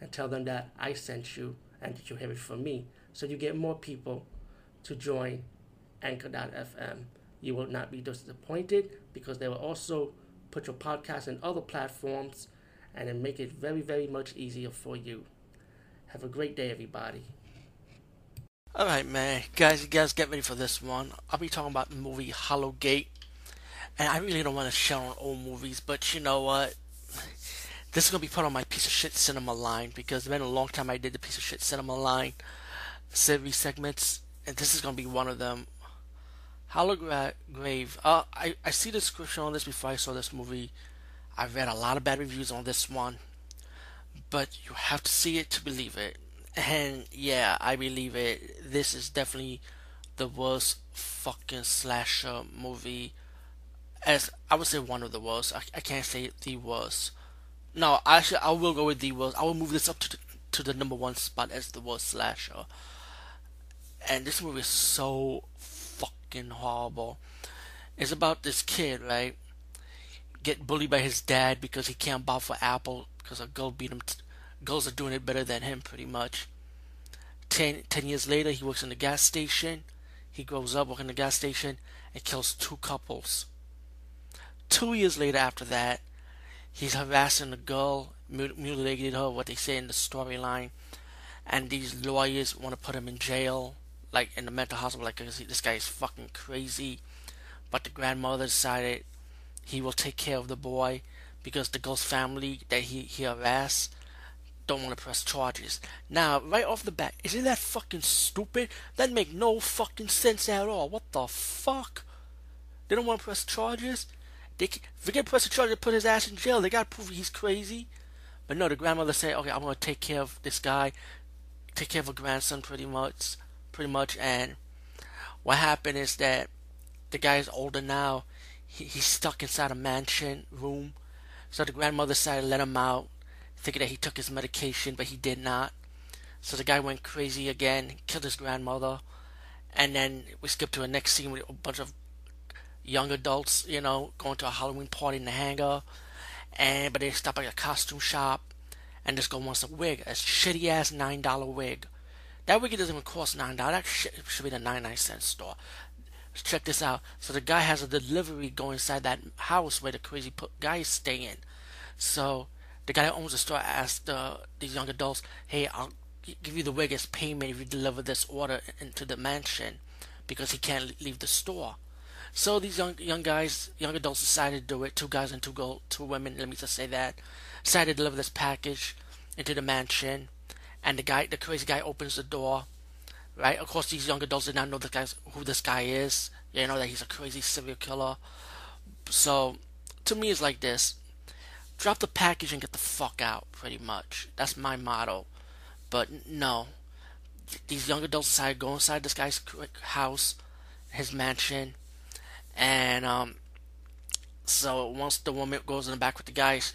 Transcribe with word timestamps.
and 0.00 0.10
tell 0.12 0.28
them 0.28 0.44
that 0.44 0.70
I 0.78 0.92
sent 0.92 1.36
you 1.36 1.56
and 1.80 1.96
that 1.96 2.10
you 2.10 2.16
have 2.16 2.30
it 2.30 2.38
from 2.38 2.62
me. 2.62 2.86
So 3.12 3.26
you 3.26 3.36
get 3.36 3.56
more 3.56 3.74
people 3.74 4.26
to 4.84 4.94
join 4.94 5.44
Anchor.fm. 6.02 7.04
You 7.40 7.54
will 7.54 7.66
not 7.66 7.90
be 7.90 8.00
disappointed 8.00 8.90
because 9.12 9.38
they 9.38 9.48
will 9.48 9.56
also 9.56 10.12
put 10.50 10.66
your 10.66 10.76
podcast 10.76 11.28
in 11.28 11.38
other 11.42 11.60
platforms 11.60 12.48
and 12.94 13.08
then 13.08 13.22
make 13.22 13.40
it 13.40 13.52
very, 13.52 13.80
very 13.80 14.06
much 14.06 14.34
easier 14.36 14.70
for 14.70 14.96
you. 14.96 15.24
Have 16.08 16.22
a 16.22 16.28
great 16.28 16.54
day, 16.54 16.70
everybody. 16.70 17.22
Alright, 18.76 19.06
man. 19.06 19.42
Guys, 19.54 19.82
you 19.82 19.88
guys 19.88 20.12
get 20.12 20.30
ready 20.30 20.42
for 20.42 20.54
this 20.54 20.82
one. 20.82 21.12
I'll 21.30 21.38
be 21.38 21.48
talking 21.48 21.70
about 21.70 21.90
the 21.90 21.96
movie 21.96 22.30
Hollowgate. 22.30 23.06
And 23.98 24.08
I 24.08 24.18
really 24.18 24.42
don't 24.42 24.54
want 24.54 24.68
to 24.68 24.74
share 24.74 24.98
on 24.98 25.14
old 25.18 25.40
movies, 25.40 25.80
but 25.80 26.14
you 26.14 26.20
know 26.20 26.42
what? 26.42 26.74
This 27.94 28.06
is 28.06 28.10
going 28.10 28.22
to 28.22 28.28
be 28.28 28.34
put 28.34 28.44
on 28.44 28.52
my 28.52 28.64
piece 28.64 28.86
of 28.86 28.90
shit 28.90 29.14
cinema 29.14 29.52
line 29.52 29.92
because 29.94 30.18
it's 30.18 30.28
been 30.28 30.42
a 30.42 30.48
long 30.48 30.66
time 30.66 30.90
I 30.90 30.98
did 30.98 31.12
the 31.12 31.18
piece 31.20 31.36
of 31.36 31.44
shit 31.44 31.62
cinema 31.62 31.94
line 31.94 32.32
series 33.10 33.54
segments, 33.54 34.22
and 34.44 34.56
this 34.56 34.74
is 34.74 34.80
going 34.80 34.96
to 34.96 35.00
be 35.00 35.06
one 35.06 35.28
of 35.28 35.38
them. 35.38 35.68
Hollowgrave. 36.72 37.96
Uh, 38.02 38.24
I, 38.34 38.56
I 38.64 38.70
see 38.70 38.90
the 38.90 38.98
description 38.98 39.44
on 39.44 39.52
this 39.52 39.62
before 39.62 39.90
I 39.90 39.96
saw 39.96 40.12
this 40.12 40.32
movie. 40.32 40.72
I've 41.38 41.54
read 41.54 41.68
a 41.68 41.74
lot 41.74 41.96
of 41.96 42.02
bad 42.02 42.18
reviews 42.18 42.50
on 42.50 42.64
this 42.64 42.90
one, 42.90 43.18
but 44.28 44.58
you 44.64 44.74
have 44.74 45.04
to 45.04 45.12
see 45.12 45.38
it 45.38 45.48
to 45.50 45.64
believe 45.64 45.96
it. 45.96 46.18
And 46.56 47.04
yeah, 47.12 47.56
I 47.60 47.76
believe 47.76 48.16
it. 48.16 48.72
This 48.72 48.92
is 48.94 49.08
definitely 49.08 49.60
the 50.16 50.26
worst 50.26 50.78
fucking 50.90 51.62
slasher 51.62 52.42
movie. 52.52 53.12
As 54.04 54.30
I 54.50 54.56
would 54.56 54.66
say, 54.66 54.80
one 54.80 55.04
of 55.04 55.12
the 55.12 55.20
worst. 55.20 55.54
I, 55.54 55.60
I 55.76 55.80
can't 55.80 56.04
say 56.04 56.30
the 56.42 56.56
worst. 56.56 57.12
No, 57.74 57.98
actually, 58.06 58.38
I 58.38 58.50
will 58.52 58.72
go 58.72 58.84
with 58.84 59.00
the 59.00 59.12
worst. 59.12 59.36
I 59.36 59.42
will 59.42 59.54
move 59.54 59.70
this 59.70 59.88
up 59.88 59.98
to 60.00 60.10
the, 60.10 60.18
to 60.52 60.62
the 60.62 60.74
number 60.74 60.94
one 60.94 61.16
spot 61.16 61.50
as 61.50 61.68
the 61.68 61.80
worst 61.80 62.08
slasher. 62.08 62.66
And 64.08 64.24
this 64.24 64.40
movie 64.40 64.60
is 64.60 64.66
so 64.66 65.44
fucking 65.56 66.50
horrible. 66.50 67.18
It's 67.96 68.12
about 68.12 68.42
this 68.42 68.62
kid, 68.62 69.00
right? 69.02 69.36
Get 70.42 70.66
bullied 70.66 70.90
by 70.90 70.98
his 70.98 71.20
dad 71.20 71.60
because 71.60 71.88
he 71.88 71.94
can't 71.94 72.26
buy 72.26 72.38
for 72.38 72.56
Apple 72.60 73.08
because 73.18 73.40
a 73.40 73.46
girl 73.46 73.70
beat 73.70 73.90
him. 73.90 74.02
T- 74.04 74.16
girls 74.62 74.86
are 74.86 74.92
doing 74.92 75.12
it 75.12 75.26
better 75.26 75.42
than 75.42 75.62
him, 75.62 75.80
pretty 75.80 76.04
much. 76.04 76.46
Ten, 77.48 77.82
ten 77.88 78.06
years 78.06 78.28
later, 78.28 78.50
he 78.50 78.64
works 78.64 78.82
in 78.82 78.88
the 78.88 78.94
gas 78.94 79.22
station. 79.22 79.84
He 80.30 80.44
grows 80.44 80.76
up 80.76 80.88
working 80.88 81.04
in 81.04 81.08
the 81.08 81.14
gas 81.14 81.36
station 81.36 81.78
and 82.12 82.24
kills 82.24 82.54
two 82.54 82.76
couples. 82.76 83.46
Two 84.68 84.94
years 84.94 85.18
later, 85.18 85.38
after 85.38 85.64
that, 85.64 86.00
he's 86.74 86.94
harassing 86.94 87.52
the 87.52 87.56
girl, 87.56 88.12
mutilated 88.28 89.14
her, 89.14 89.30
what 89.30 89.46
they 89.46 89.54
say 89.54 89.78
in 89.78 89.86
the 89.86 89.94
storyline, 89.94 90.70
and 91.46 91.70
these 91.70 92.04
lawyers 92.04 92.54
want 92.56 92.72
to 92.72 92.86
put 92.86 92.96
him 92.96 93.08
in 93.08 93.18
jail, 93.18 93.76
like 94.12 94.30
in 94.36 94.44
the 94.44 94.50
mental 94.50 94.76
hospital, 94.76 95.06
like 95.06 95.16
this 95.16 95.60
guy 95.60 95.74
is 95.74 95.86
fucking 95.86 96.30
crazy. 96.34 96.98
But 97.70 97.84
the 97.84 97.90
grandmother 97.90 98.44
decided 98.44 99.04
he 99.64 99.80
will 99.80 99.92
take 99.92 100.16
care 100.16 100.36
of 100.36 100.48
the 100.48 100.56
boy 100.56 101.02
because 101.42 101.68
the 101.68 101.78
girl's 101.78 102.04
family 102.04 102.60
that 102.68 102.82
he, 102.82 103.02
he 103.02 103.22
harassed 103.22 103.94
don't 104.66 104.82
want 104.82 104.96
to 104.96 105.02
press 105.02 105.22
charges. 105.22 105.80
Now, 106.08 106.40
right 106.40 106.64
off 106.64 106.82
the 106.82 106.90
bat, 106.90 107.14
isn't 107.22 107.44
that 107.44 107.58
fucking 107.58 108.00
stupid? 108.00 108.68
That 108.96 109.12
make 109.12 109.32
no 109.32 109.60
fucking 109.60 110.08
sense 110.08 110.48
at 110.48 110.68
all. 110.68 110.88
What 110.88 111.02
the 111.12 111.26
fuck? 111.26 112.04
They 112.88 112.96
don't 112.96 113.06
want 113.06 113.20
to 113.20 113.24
press 113.24 113.44
charges? 113.44 114.06
They 114.58 114.68
forget 114.96 115.26
the 115.26 115.38
charge 115.40 115.70
and 115.70 115.80
put 115.80 115.94
his 115.94 116.06
ass 116.06 116.28
in 116.28 116.36
jail. 116.36 116.60
They 116.60 116.70
gotta 116.70 116.88
prove 116.88 117.08
he's 117.08 117.30
crazy. 117.30 117.88
But 118.46 118.56
no, 118.56 118.68
the 118.68 118.76
grandmother 118.76 119.12
said, 119.12 119.34
"Okay, 119.34 119.50
I'm 119.50 119.62
gonna 119.62 119.74
take 119.74 120.00
care 120.00 120.20
of 120.20 120.38
this 120.42 120.58
guy, 120.58 120.92
take 121.74 121.88
care 121.88 122.00
of 122.00 122.06
her 122.06 122.12
grandson, 122.12 122.62
pretty 122.62 122.86
much, 122.86 123.36
pretty 123.72 123.90
much." 123.90 124.16
And 124.18 124.56
what 125.42 125.58
happened 125.58 125.98
is 125.98 126.16
that 126.16 126.50
the 127.10 127.18
guy 127.18 127.36
is 127.36 127.48
older 127.48 127.80
now. 127.80 128.24
He, 128.66 128.84
he's 128.84 129.06
stuck 129.06 129.42
inside 129.42 129.70
a 129.70 129.74
mansion 129.74 130.46
room. 130.50 130.94
So 131.50 131.64
the 131.64 131.72
grandmother 131.72 132.12
decided 132.12 132.42
to 132.42 132.48
let 132.48 132.60
him 132.60 132.76
out, 132.76 133.08
thinking 133.56 133.80
that 133.80 133.90
he 133.90 133.96
took 133.96 134.16
his 134.16 134.30
medication, 134.30 134.94
but 134.94 135.06
he 135.06 135.16
did 135.16 135.38
not. 135.38 135.72
So 136.40 136.56
the 136.56 136.64
guy 136.64 136.80
went 136.80 137.02
crazy 137.02 137.48
again, 137.48 137.94
killed 138.06 138.24
his 138.24 138.36
grandmother, 138.36 139.00
and 139.72 139.94
then 139.94 140.24
we 140.40 140.48
skip 140.48 140.70
to 140.72 140.82
a 140.82 140.88
next 140.88 141.12
scene 141.12 141.30
with 141.30 141.48
a 141.48 141.52
bunch 141.52 141.78
of 141.78 141.92
young 142.84 143.10
adults, 143.10 143.66
you 143.68 143.80
know, 143.80 144.12
going 144.18 144.36
to 144.36 144.46
a 144.46 144.50
Halloween 144.50 144.86
party 144.86 145.16
in 145.16 145.24
the 145.24 145.30
hangar, 145.30 145.82
and 146.52 146.92
but 146.92 147.00
they 147.00 147.10
stop 147.10 147.38
at 147.38 147.46
a 147.46 147.54
costume 147.54 147.98
shop, 147.98 148.52
and 149.04 149.18
this 149.18 149.26
girl 149.26 149.40
wants 149.40 149.62
a 149.62 149.66
wig, 149.66 150.02
a 150.06 150.10
shitty 150.10 150.68
ass 150.68 150.92
nine 150.92 151.20
dollar 151.22 151.46
wig. 151.46 151.86
That 152.46 152.60
wig 152.60 152.72
doesn't 152.72 152.94
even 152.94 153.02
cost 153.02 153.36
nine 153.36 153.56
dollars. 153.56 153.76
That 153.76 153.86
shit 153.86 154.14
should 154.28 154.44
be 154.44 154.50
the 154.50 154.58
ninety 154.58 154.82
nine 154.82 154.96
cent 154.96 155.22
store. 155.22 155.56
Check 156.34 156.64
this 156.64 156.82
out. 156.82 157.00
So 157.20 157.32
the 157.32 157.40
guy 157.40 157.60
has 157.60 157.82
a 157.82 157.86
delivery 157.86 158.50
going 158.50 158.74
inside 158.74 159.04
that 159.04 159.20
house 159.36 159.80
where 159.80 159.92
the 159.92 160.00
crazy 160.00 160.32
guy 160.58 160.78
is 160.78 160.88
staying. 160.88 161.36
So 161.96 162.48
the 162.86 162.92
guy 162.92 163.04
that 163.04 163.14
owns 163.14 163.32
the 163.32 163.38
store 163.38 163.58
asked 163.58 164.10
uh, 164.10 164.38
these 164.58 164.74
young 164.74 164.88
adults, 164.88 165.22
"Hey, 165.46 165.68
I'll 165.68 165.92
give 166.42 166.56
you 166.56 166.64
the 166.64 166.72
wig 166.72 166.92
as 166.92 167.06
payment 167.06 167.50
if 167.50 167.58
you 167.60 167.64
deliver 167.64 168.02
this 168.02 168.26
order 168.28 168.60
into 168.80 169.04
the 169.04 169.16
mansion," 169.16 169.78
because 170.26 170.50
he 170.50 170.58
can't 170.58 171.00
leave 171.00 171.20
the 171.20 171.28
store. 171.28 171.76
So 172.36 172.58
these 172.58 172.78
young 172.78 172.96
young 172.98 173.22
guys, 173.22 173.70
young 173.78 173.94
adults 173.94 174.18
decided 174.18 174.66
to 174.66 174.74
do 174.74 174.82
it. 174.82 174.96
Two 174.96 175.06
guys 175.06 175.30
and 175.30 175.40
two 175.40 175.52
girl, 175.52 175.82
two 175.88 176.02
women. 176.02 176.34
Let 176.36 176.48
me 176.48 176.56
just 176.56 176.74
say 176.74 176.86
that 176.88 177.14
decided 177.62 177.92
to 177.92 177.96
deliver 177.96 178.16
this 178.16 178.28
package 178.28 178.96
into 179.38 179.54
the 179.54 179.62
mansion, 179.62 180.28
and 180.82 180.98
the 180.98 181.04
guy, 181.04 181.26
the 181.26 181.36
crazy 181.36 181.64
guy, 181.64 181.80
opens 181.80 182.16
the 182.16 182.24
door. 182.24 182.64
Right. 183.36 183.58
Of 183.58 183.68
course, 183.68 183.90
these 183.90 184.08
young 184.08 184.22
adults 184.22 184.46
did 184.46 184.56
not 184.56 184.68
know 184.68 184.78
the 184.78 184.88
guys 184.88 185.14
who 185.32 185.44
this 185.44 185.60
guy 185.60 185.82
is. 185.82 186.30
You 186.52 186.66
know 186.66 186.78
that 186.78 186.86
he's 186.86 187.02
a 187.02 187.06
crazy 187.06 187.40
serial 187.40 187.76
killer. 187.76 188.16
So, 189.08 189.56
to 190.04 190.16
me, 190.16 190.30
it's 190.30 190.42
like 190.42 190.58
this: 190.58 190.96
drop 191.78 192.00
the 192.00 192.08
package 192.08 192.52
and 192.52 192.60
get 192.60 192.72
the 192.72 192.78
fuck 192.78 193.22
out. 193.22 193.46
Pretty 193.52 193.78
much. 193.78 194.28
That's 194.34 194.56
my 194.56 194.74
motto. 194.74 195.26
But 195.88 196.26
no, 196.26 196.66
these 197.68 197.88
young 197.88 198.02
adults 198.02 198.28
decided 198.28 198.54
to 198.54 198.66
go 198.66 198.74
inside 198.74 199.04
this 199.04 199.14
guy's 199.14 199.40
house, 199.82 200.34
his 200.90 201.12
mansion, 201.12 201.74
and 202.56 203.04
um, 203.04 203.34
so 204.44 204.86
once 204.88 205.18
the 205.18 205.32
woman 205.32 205.60
goes 205.66 205.86
in 205.86 205.92
the 205.92 205.98
back 205.98 206.16
with 206.18 206.26
the 206.26 206.32
guys, 206.32 206.74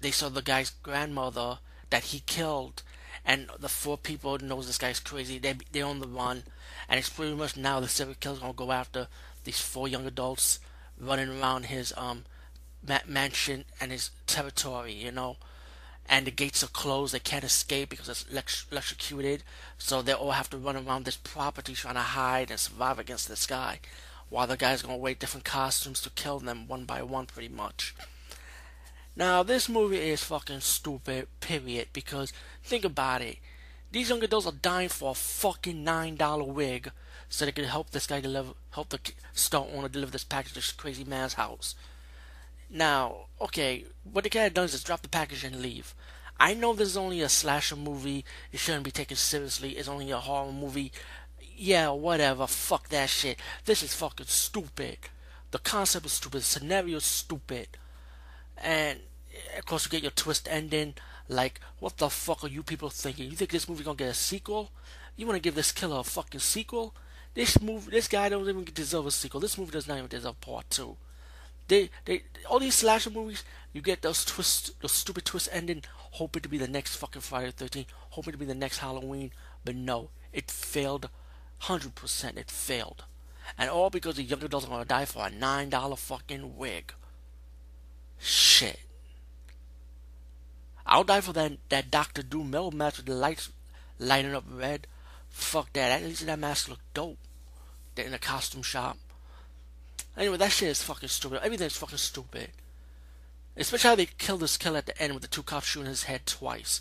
they 0.00 0.10
saw 0.10 0.28
the 0.28 0.42
guy's 0.42 0.70
grandmother 0.70 1.58
that 1.90 2.04
he 2.04 2.20
killed, 2.20 2.82
and 3.24 3.48
the 3.58 3.68
four 3.68 3.98
people 3.98 4.38
knows 4.38 4.66
this 4.66 4.78
guy's 4.78 5.00
crazy. 5.00 5.38
They 5.38 5.54
they 5.72 5.82
on 5.82 6.00
the 6.00 6.08
run, 6.08 6.44
and 6.88 6.98
it's 6.98 7.10
pretty 7.10 7.34
much 7.34 7.56
now 7.56 7.80
the 7.80 7.88
serial 7.88 8.16
killer's 8.18 8.38
gonna 8.38 8.52
go 8.52 8.72
after 8.72 9.08
these 9.44 9.60
four 9.60 9.88
young 9.88 10.06
adults 10.06 10.58
running 10.98 11.40
around 11.40 11.66
his 11.66 11.92
um 11.96 12.24
ma- 12.86 12.98
mansion 13.06 13.64
and 13.80 13.90
his 13.92 14.10
territory, 14.26 14.92
you 14.92 15.12
know. 15.12 15.36
And 16.08 16.26
the 16.26 16.32
gates 16.32 16.64
are 16.64 16.68
closed; 16.68 17.12
they 17.12 17.20
can't 17.20 17.44
escape 17.44 17.90
because 17.90 18.08
it's 18.08 18.24
electrocuted. 18.70 19.42
So 19.76 20.00
they 20.00 20.14
all 20.14 20.32
have 20.32 20.50
to 20.50 20.58
run 20.58 20.76
around 20.76 21.04
this 21.04 21.16
property 21.16 21.74
trying 21.74 21.94
to 21.94 22.00
hide 22.00 22.50
and 22.50 22.58
survive 22.58 22.98
against 22.98 23.28
this 23.28 23.46
guy 23.46 23.80
while 24.30 24.46
the 24.46 24.56
guy's 24.56 24.82
gonna 24.82 24.96
wear 24.96 25.14
different 25.14 25.44
costumes 25.44 26.00
to 26.00 26.10
kill 26.10 26.38
them 26.38 26.66
one 26.66 26.84
by 26.84 27.02
one, 27.02 27.26
pretty 27.26 27.48
much. 27.48 27.94
Now, 29.16 29.42
this 29.42 29.68
movie 29.68 29.98
is 29.98 30.24
fucking 30.24 30.60
stupid, 30.60 31.28
period, 31.40 31.88
because 31.92 32.32
think 32.62 32.84
about 32.84 33.20
it. 33.20 33.38
These 33.92 34.08
young 34.08 34.22
adults 34.22 34.46
are 34.46 34.52
dying 34.52 34.88
for 34.88 35.10
a 35.10 35.14
fucking 35.14 35.84
$9 35.84 36.46
wig 36.46 36.92
so 37.28 37.44
they 37.44 37.52
can 37.52 37.64
help 37.64 37.90
this 37.90 38.06
guy 38.06 38.20
deliver, 38.20 38.52
help 38.70 38.90
the 38.90 39.00
store 39.32 39.68
owner 39.74 39.88
deliver 39.88 40.12
this 40.12 40.24
package 40.24 40.50
to 40.50 40.54
this 40.56 40.72
crazy 40.72 41.04
man's 41.04 41.34
house. 41.34 41.74
Now, 42.70 43.26
okay, 43.40 43.84
what 44.04 44.22
the 44.22 44.30
guy 44.30 44.48
does 44.48 44.74
is 44.74 44.84
drop 44.84 45.02
the 45.02 45.08
package 45.08 45.42
and 45.42 45.60
leave. 45.60 45.92
I 46.38 46.54
know 46.54 46.72
this 46.72 46.88
is 46.88 46.96
only 46.96 47.20
a 47.20 47.28
slasher 47.28 47.76
movie, 47.76 48.24
it 48.52 48.60
shouldn't 48.60 48.84
be 48.84 48.90
taken 48.90 49.16
seriously, 49.16 49.72
it's 49.72 49.88
only 49.88 50.10
a 50.10 50.18
horror 50.18 50.52
movie, 50.52 50.92
yeah, 51.60 51.90
whatever, 51.90 52.46
fuck 52.46 52.88
that 52.88 53.10
shit. 53.10 53.38
This 53.66 53.82
is 53.82 53.94
fucking 53.94 54.26
stupid. 54.26 54.96
The 55.50 55.58
concept 55.58 56.06
is 56.06 56.12
stupid, 56.12 56.40
the 56.40 56.44
scenario 56.44 56.96
is 56.96 57.04
stupid. 57.04 57.68
And 58.56 59.00
of 59.58 59.66
course 59.66 59.84
you 59.84 59.90
get 59.90 60.02
your 60.02 60.10
twist 60.10 60.48
ending 60.50 60.94
Like, 61.28 61.60
what 61.78 61.98
the 61.98 62.08
fuck 62.08 62.44
are 62.44 62.48
you 62.48 62.62
people 62.62 62.88
thinking? 62.88 63.30
You 63.30 63.36
think 63.36 63.50
this 63.50 63.68
movie 63.68 63.84
gonna 63.84 63.96
get 63.96 64.08
a 64.08 64.14
sequel? 64.14 64.70
You 65.16 65.26
wanna 65.26 65.38
give 65.38 65.54
this 65.54 65.70
killer 65.70 66.00
a 66.00 66.02
fucking 66.02 66.40
sequel? 66.40 66.94
This 67.34 67.60
movie, 67.60 67.90
this 67.90 68.08
guy 68.08 68.30
don't 68.30 68.48
even 68.48 68.64
deserve 68.64 69.06
a 69.06 69.10
sequel. 69.10 69.40
This 69.40 69.58
movie 69.58 69.70
does 69.70 69.86
not 69.86 69.98
even 69.98 70.08
deserve 70.08 70.40
part 70.40 70.70
two. 70.70 70.96
They, 71.68 71.90
they, 72.06 72.22
all 72.48 72.58
these 72.58 72.74
slasher 72.74 73.10
movies, 73.10 73.44
you 73.74 73.82
get 73.82 74.00
those 74.02 74.24
twists, 74.24 74.72
those 74.80 74.92
stupid 74.92 75.26
twist 75.26 75.50
ending, 75.52 75.84
hoping 75.94 76.42
to 76.42 76.48
be 76.48 76.58
the 76.58 76.66
next 76.66 76.96
fucking 76.96 77.22
Friday 77.22 77.52
the 77.54 77.64
13th, 77.66 77.86
hoping 78.10 78.32
to 78.32 78.38
be 78.38 78.46
the 78.46 78.54
next 78.54 78.78
Halloween, 78.78 79.30
but 79.64 79.76
no, 79.76 80.08
it 80.32 80.50
failed, 80.50 81.10
hundred 81.60 81.94
percent, 81.94 82.38
it 82.38 82.50
failed, 82.50 83.04
and 83.56 83.70
all 83.70 83.90
because 83.90 84.16
the 84.16 84.22
young 84.22 84.42
adults 84.42 84.66
are 84.66 84.70
gonna 84.70 84.84
die 84.84 85.04
for 85.04 85.26
a 85.26 85.30
nine 85.30 85.70
dollar 85.70 85.96
fucking 85.96 86.56
wig. 86.56 86.92
Shit. 88.18 88.80
I'll 90.86 91.04
die 91.04 91.20
for 91.20 91.32
that 91.34 91.52
that 91.68 91.90
Doctor 91.90 92.22
Doom 92.22 92.50
metal 92.50 92.72
match 92.72 92.96
with 92.96 93.06
the 93.06 93.14
lights 93.14 93.50
lighting 93.98 94.34
up 94.34 94.44
red. 94.50 94.86
Fuck 95.28 95.72
that. 95.74 96.00
At 96.00 96.06
least 96.06 96.26
that 96.26 96.38
mask 96.38 96.68
looked 96.68 96.94
dope. 96.94 97.18
They're 97.94 98.06
In 98.06 98.14
a 98.14 98.18
costume 98.18 98.62
shop. 98.62 98.98
Anyway, 100.16 100.36
that 100.36 100.52
shit 100.52 100.68
is 100.68 100.82
fucking 100.82 101.08
stupid. 101.08 101.40
Everything's 101.42 101.76
fucking 101.76 101.98
stupid. 101.98 102.50
Especially 103.56 103.88
how 103.88 103.96
they 103.96 104.06
killed 104.06 104.40
this 104.40 104.56
killer 104.56 104.78
at 104.78 104.86
the 104.86 105.00
end 105.00 105.12
with 105.12 105.22
the 105.22 105.28
two 105.28 105.42
cops 105.42 105.66
shooting 105.66 105.88
his 105.88 106.04
head 106.04 106.26
twice. 106.26 106.80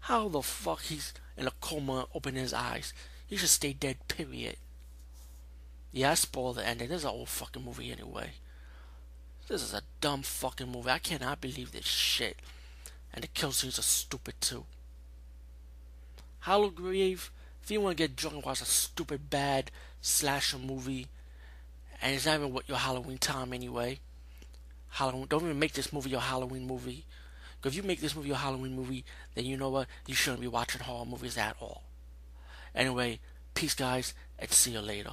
How 0.00 0.28
the 0.28 0.42
fuck 0.42 0.82
he's 0.82 1.12
in 1.36 1.46
a 1.46 1.52
coma 1.60 2.06
opening 2.14 2.42
his 2.42 2.54
eyes? 2.54 2.92
He 3.26 3.36
should 3.36 3.48
stay 3.48 3.72
dead, 3.72 4.06
period. 4.08 4.56
Yeah, 5.92 6.12
I 6.12 6.14
spoiled 6.14 6.56
the 6.56 6.66
ending. 6.66 6.88
This 6.88 6.98
is 6.98 7.04
an 7.04 7.10
old 7.10 7.28
fucking 7.28 7.64
movie 7.64 7.90
anyway. 7.90 8.32
This 9.48 9.62
is 9.62 9.74
a 9.74 9.82
dumb 10.00 10.22
fucking 10.22 10.70
movie. 10.70 10.90
I 10.90 10.98
cannot 10.98 11.40
believe 11.40 11.72
this 11.72 11.86
shit. 11.86 12.36
And 13.12 13.24
the 13.24 13.28
kill 13.28 13.52
scenes 13.52 13.78
are 13.78 13.82
stupid 13.82 14.34
too. 14.40 14.64
Hollow 16.40 16.70
Grave, 16.70 17.30
if 17.62 17.70
you 17.70 17.80
want 17.80 17.96
to 17.96 18.02
get 18.02 18.14
drunk 18.14 18.36
and 18.36 18.44
watch 18.44 18.60
a 18.60 18.64
stupid 18.64 19.30
bad 19.30 19.70
slasher 20.00 20.58
movie, 20.58 21.08
and 22.00 22.14
it's 22.14 22.26
not 22.26 22.36
even 22.36 22.52
what 22.52 22.68
your 22.68 22.78
Halloween 22.78 23.18
time 23.18 23.52
anyway. 23.52 24.00
Halloween, 24.90 25.26
don't 25.28 25.42
even 25.42 25.58
make 25.58 25.72
this 25.72 25.92
movie 25.92 26.10
your 26.10 26.20
Halloween 26.20 26.66
movie. 26.66 27.04
Because 27.56 27.72
if 27.72 27.82
you 27.82 27.88
make 27.88 28.00
this 28.00 28.14
movie 28.14 28.28
your 28.28 28.36
Halloween 28.36 28.76
movie, 28.76 29.04
then 29.34 29.44
you 29.46 29.56
know 29.56 29.70
what? 29.70 29.88
You 30.06 30.14
shouldn't 30.14 30.42
be 30.42 30.46
watching 30.46 30.82
horror 30.82 31.06
movies 31.06 31.38
at 31.38 31.56
all. 31.60 31.82
Anyway, 32.76 33.18
peace, 33.54 33.74
guys, 33.74 34.12
and 34.38 34.50
see 34.52 34.72
you 34.72 34.80
later. 34.80 35.10